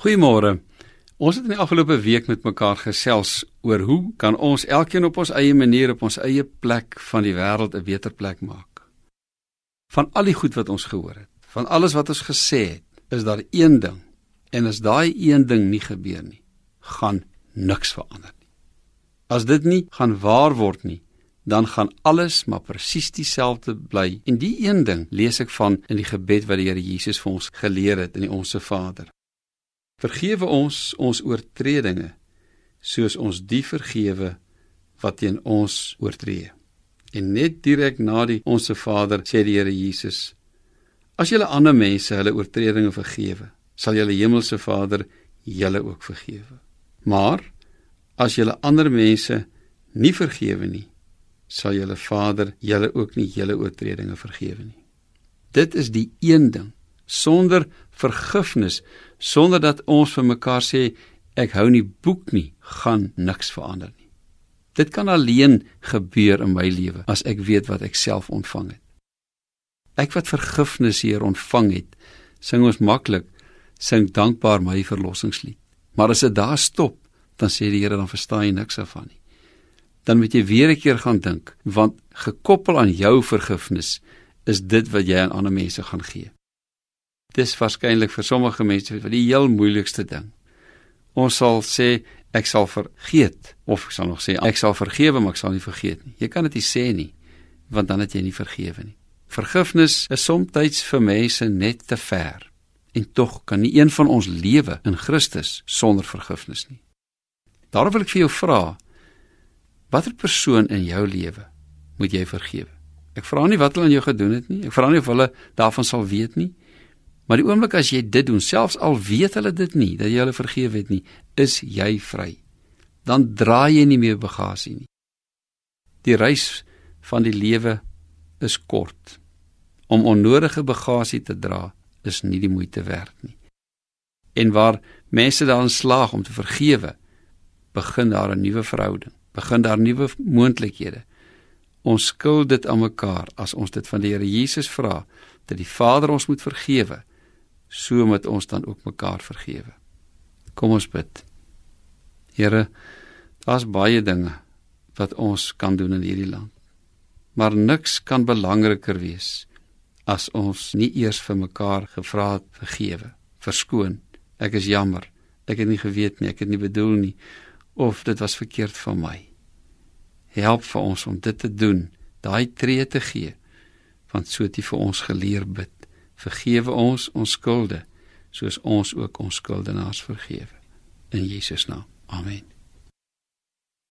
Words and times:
Goeiemôre. 0.00 0.54
Ons 1.20 1.36
het 1.36 1.44
in 1.44 1.52
die 1.52 1.60
afgelope 1.60 1.98
week 2.00 2.28
met 2.30 2.46
mekaar 2.48 2.78
gesels 2.80 3.42
oor 3.60 3.82
hoe 3.84 3.98
kan 4.16 4.36
ons 4.36 4.62
elkeen 4.64 5.04
op 5.04 5.18
ons 5.20 5.32
eie 5.36 5.52
manier 5.52 5.92
op 5.92 6.06
ons 6.08 6.16
eie 6.24 6.40
plek 6.64 6.96
van 7.10 7.26
die 7.26 7.34
wêreld 7.36 7.76
'n 7.76 7.84
beter 7.84 8.14
plek 8.20 8.40
maak. 8.40 8.80
Van 9.92 10.08
al 10.12 10.24
die 10.24 10.34
goed 10.34 10.56
wat 10.56 10.72
ons 10.72 10.84
gehoor 10.84 11.20
het, 11.20 11.28
van 11.52 11.66
alles 11.66 11.92
wat 11.92 12.08
ons 12.08 12.22
gesê 12.22 12.62
het, 12.80 12.86
is 13.10 13.24
daar 13.24 13.42
een 13.50 13.80
ding 13.80 14.00
en 14.50 14.66
as 14.66 14.80
daai 14.80 15.12
een 15.12 15.46
ding 15.46 15.68
nie 15.68 15.80
gebeur 15.80 16.22
nie, 16.22 16.42
gaan 16.80 17.24
niks 17.52 17.92
verander 17.92 18.32
nie. 18.40 18.48
As 19.28 19.44
dit 19.44 19.64
nie 19.64 19.86
gaan 19.90 20.18
waar 20.18 20.54
word 20.54 20.82
nie, 20.84 21.02
dan 21.44 21.66
gaan 21.66 21.92
alles 22.02 22.44
maar 22.44 22.60
presies 22.60 23.10
dieselfde 23.10 23.76
bly. 23.76 24.20
En 24.24 24.38
die 24.38 24.64
een 24.64 24.84
ding 24.84 25.06
lees 25.10 25.40
ek 25.40 25.50
van 25.50 25.82
in 25.88 25.96
die 25.96 26.08
gebed 26.08 26.46
wat 26.46 26.56
die 26.56 26.68
Here 26.68 26.82
Jesus 26.82 27.20
vir 27.20 27.32
ons 27.32 27.50
geleer 27.52 27.98
het 27.98 28.14
in 28.14 28.20
die 28.22 28.32
Onse 28.32 28.60
Vader. 28.60 29.10
Vergewe 30.00 30.48
ons 30.48 30.94
ons 30.98 31.20
oortredinge 31.22 32.14
soos 32.80 33.18
ons 33.20 33.42
die 33.44 33.62
vergewe 33.64 34.34
wat 35.02 35.20
teen 35.20 35.38
ons 35.44 35.96
oortree. 36.00 36.48
En 37.12 37.32
net 37.34 37.60
direk 37.64 37.98
na 38.00 38.24
die 38.28 38.40
Onse 38.48 38.76
Vader 38.78 39.24
sê 39.28 39.42
die 39.44 39.58
Here 39.58 39.72
Jesus: 39.72 40.34
As 41.20 41.32
julle 41.32 41.48
ander 41.52 41.74
mense 41.76 42.16
hulle 42.16 42.32
oortredinge 42.32 42.92
vergewe, 42.96 43.50
sal 43.76 43.98
julle 43.98 44.16
hemelse 44.16 44.58
Vader 44.58 45.04
julle 45.44 45.82
ook 45.84 46.04
vergewe. 46.04 46.60
Maar 47.04 47.42
as 48.20 48.36
julle 48.36 48.56
ander 48.62 48.90
mense 48.92 49.42
nie 49.92 50.12
vergewe 50.16 50.68
nie, 50.68 50.86
sal 51.48 51.74
julle 51.74 51.96
Vader 51.96 52.54
julle 52.60 52.92
ook 52.94 53.16
nie 53.18 53.28
julle 53.34 53.56
oortredinge 53.58 54.16
vergewe 54.16 54.62
nie. 54.64 54.84
Dit 55.52 55.74
is 55.74 55.90
die 55.90 56.08
een 56.22 56.52
ding 56.54 56.70
sonder 57.10 57.66
vergifnis 58.00 58.80
sonder 59.18 59.60
dat 59.60 59.82
ons 59.86 60.12
vir 60.16 60.26
mekaar 60.34 60.64
sê 60.64 60.90
ek 61.38 61.54
hou 61.56 61.68
nie 61.70 61.84
boek 61.84 62.32
nie, 62.36 62.52
gaan 62.80 63.12
niks 63.16 63.52
verander 63.54 63.92
nie. 63.92 64.08
Dit 64.78 64.92
kan 64.94 65.08
alleen 65.08 65.60
gebeur 65.92 66.42
in 66.44 66.54
my 66.54 66.68
lewe 66.70 67.04
as 67.10 67.24
ek 67.28 67.42
weet 67.46 67.68
wat 67.68 67.82
ek 67.86 67.98
self 67.98 68.30
ontvang 68.30 68.72
het. 68.74 68.82
Ek 70.00 70.14
wat 70.16 70.30
vergifnis 70.30 71.02
hier 71.04 71.24
ontvang 71.26 71.72
het, 71.74 71.96
sing 72.40 72.64
ons 72.64 72.80
maklik 72.80 73.26
sing 73.80 74.10
dankbaar 74.12 74.60
my 74.62 74.82
verlossingslied. 74.84 75.56
Maar 75.96 76.12
as 76.14 76.22
dit 76.24 76.34
daar 76.36 76.58
stop, 76.60 76.98
dan 77.40 77.48
sê 77.48 77.70
die 77.72 77.80
Here 77.80 77.96
dan 77.96 78.08
verstaan 78.08 78.44
jy 78.44 78.52
niks 78.54 78.76
daarvan 78.76 79.08
nie. 79.08 79.18
Dan 80.04 80.20
moet 80.20 80.34
jy 80.34 80.44
weer 80.44 80.68
'n 80.70 80.80
keer 80.80 80.98
gaan 80.98 81.20
dink, 81.20 81.56
want 81.64 82.00
gekoppel 82.12 82.78
aan 82.78 82.92
jou 82.92 83.22
vergifnis 83.22 84.00
is 84.44 84.60
dit 84.60 84.88
wat 84.88 85.06
jy 85.06 85.18
aan 85.18 85.32
ander 85.32 85.52
mense 85.52 85.82
gaan 85.82 86.04
gee. 86.04 86.30
Dis 87.36 87.54
waarskynlik 87.58 88.10
vir 88.10 88.26
sommige 88.26 88.64
mense 88.66 88.98
wat 88.98 89.12
die 89.12 89.26
heel 89.26 89.48
moeilikste 89.48 90.04
ding. 90.04 90.30
Ons 91.18 91.40
sal 91.40 91.62
sê 91.66 92.02
ek 92.36 92.46
sal 92.46 92.68
vergeet 92.70 93.54
of 93.66 93.88
ek 93.88 93.94
sal 93.94 94.10
nog 94.10 94.22
sê 94.22 94.36
ek 94.38 94.58
sal 94.58 94.74
vergewe 94.78 95.22
maar 95.22 95.34
ek 95.34 95.42
sal 95.42 95.54
nie 95.54 95.62
vergeet 95.62 96.04
nie. 96.06 96.14
Jy 96.22 96.28
kan 96.30 96.46
dit 96.46 96.60
nie 96.60 96.66
sê 96.66 96.90
nie 96.94 97.12
want 97.70 97.86
dan 97.86 98.02
het 98.02 98.14
jy 98.14 98.24
nie 98.26 98.34
vergewe 98.34 98.82
nie. 98.82 98.96
Vergifnis 99.30 100.08
is 100.10 100.24
soms 100.26 100.82
vir 100.82 101.00
mense 101.00 101.46
net 101.48 101.86
te 101.86 101.96
ver. 101.96 102.50
En 102.94 103.06
tog 103.12 103.44
kan 103.46 103.60
nie 103.62 103.76
een 103.78 103.90
van 103.90 104.08
ons 104.10 104.26
lewe 104.26 104.80
in 104.84 104.96
Christus 104.98 105.62
sonder 105.66 106.04
vergifnis 106.04 106.66
nie. 106.68 106.80
Daarom 107.70 107.94
wil 107.94 108.02
ek 108.02 108.10
vir 108.10 108.24
jou 108.24 108.30
vra 108.40 108.76
watter 109.90 110.14
persoon 110.14 110.66
in 110.70 110.82
jou 110.86 111.06
lewe 111.06 111.46
moet 111.98 112.12
jy 112.14 112.24
vergewe? 112.26 112.70
Ek 113.14 113.26
vra 113.26 113.46
nie 113.46 113.58
wat 113.58 113.74
hulle 113.74 113.86
aan 113.86 113.94
jou 113.94 114.02
gedoen 114.02 114.34
het 114.34 114.48
nie. 114.50 114.64
Ek 114.66 114.74
vra 114.74 114.90
nie 114.90 114.98
of 115.02 115.06
hulle 115.10 115.30
daarvan 115.58 115.86
sal 115.86 116.06
weet 116.06 116.36
nie. 116.38 116.50
Maar 117.30 117.38
die 117.38 117.46
oomblik 117.46 117.76
as 117.78 117.92
jy 117.94 118.00
dit 118.02 118.26
doen, 118.26 118.40
selfs 118.42 118.74
al 118.82 118.96
weet 119.06 119.36
hulle 119.38 119.52
dit 119.54 119.74
nie, 119.78 119.92
dat 119.94 120.10
jy 120.10 120.18
hulle 120.18 120.34
vergewe 120.34 120.80
het 120.80 120.88
nie, 120.90 121.04
is 121.38 121.60
jy 121.62 121.92
vry. 122.02 122.32
Dan 123.06 123.28
draai 123.38 123.76
jy 123.76 123.84
nie 123.86 124.00
meer 124.02 124.16
bagasie 124.18 124.72
nie. 124.80 124.88
Die 126.02 126.16
reis 126.18 126.64
van 127.06 127.22
die 127.22 127.30
lewe 127.30 127.76
is 128.42 128.56
kort. 128.58 129.20
Om 129.86 130.08
onnodige 130.10 130.64
bagasie 130.66 131.20
te 131.22 131.36
dra 131.38 131.68
is 132.02 132.24
nie 132.26 132.40
die 132.42 132.50
moeite 132.50 132.82
werd 132.82 133.14
nie. 133.22 133.36
En 134.34 134.50
waar 134.50 134.80
mense 135.14 135.46
dan 135.46 135.70
slaag 135.70 136.16
om 136.18 136.24
te 136.26 136.34
vergewe, 136.34 136.96
begin 137.78 138.10
daar 138.10 138.34
'n 138.34 138.40
nuwe 138.42 138.64
verhouding, 138.64 139.14
begin 139.38 139.62
daar 139.62 139.78
nuwe 139.78 140.08
moontlikhede. 140.18 141.04
Ons 141.82 142.06
skuld 142.06 142.48
dit 142.48 142.66
aan 142.66 142.80
mekaar 142.80 143.28
as 143.34 143.54
ons 143.54 143.70
dit 143.70 143.86
van 143.88 144.00
die 144.00 144.10
Here 144.10 144.30
Jesus 144.30 144.70
vra 144.70 145.06
dat 145.46 145.56
die 145.56 145.66
Vader 145.66 146.10
ons 146.10 146.26
moet 146.26 146.42
vergewe 146.42 147.04
so 147.70 148.06
moet 148.06 148.26
ons 148.26 148.46
dan 148.50 148.66
ook 148.66 148.84
mekaar 148.84 149.22
vergewe. 149.22 149.72
Kom 150.58 150.74
ons 150.74 150.88
bid. 150.90 151.22
Here, 152.34 152.66
daar's 153.46 153.64
baie 153.64 154.02
dinge 154.02 154.34
wat 154.98 155.14
ons 155.14 155.52
kan 155.56 155.78
doen 155.78 155.94
in 155.96 156.04
hierdie 156.04 156.28
land. 156.28 156.50
Maar 157.38 157.54
niks 157.54 158.00
kan 158.02 158.26
belangriker 158.26 158.98
wees 158.98 159.46
as 160.10 160.26
ons 160.34 160.72
nie 160.74 160.90
eers 160.98 161.20
vir 161.22 161.38
mekaar 161.46 161.86
gevra 161.94 162.32
het 162.34 162.46
vergewe, 162.58 163.12
verskoon. 163.38 164.00
Ek 164.42 164.58
is 164.58 164.66
jammer. 164.66 165.06
Ek 165.46 165.62
het 165.62 165.70
nie 165.70 165.78
geweet 165.78 166.18
nie, 166.18 166.32
ek 166.34 166.42
het 166.42 166.50
nie 166.50 166.60
bedoel 166.60 166.96
nie 166.98 167.14
of 167.80 168.02
dit 168.04 168.18
was 168.20 168.34
verkeerd 168.36 168.76
van 168.76 168.98
my. 169.00 169.16
Help 170.34 170.66
vir 170.66 170.82
ons 170.82 171.06
om 171.08 171.16
dit 171.22 171.38
te 171.38 171.48
doen, 171.48 171.86
daai 172.20 172.50
tree 172.52 172.84
te 172.84 173.00
gee, 173.00 173.32
want 174.12 174.28
so 174.28 174.44
het 174.44 174.58
U 174.58 174.64
vir 174.66 174.82
ons 174.90 175.00
geleer 175.06 175.46
bid 175.46 175.79
vergewe 176.20 176.70
ons 176.70 177.08
ons 177.16 177.36
skulde 177.38 177.84
soos 178.30 178.60
ons 178.62 178.94
ook 178.94 179.18
ons 179.18 179.34
skuldenaars 179.42 180.02
vergewe. 180.06 180.54
In 181.10 181.26
Jesus 181.26 181.66
naam. 181.66 181.86
Amen 182.06 182.59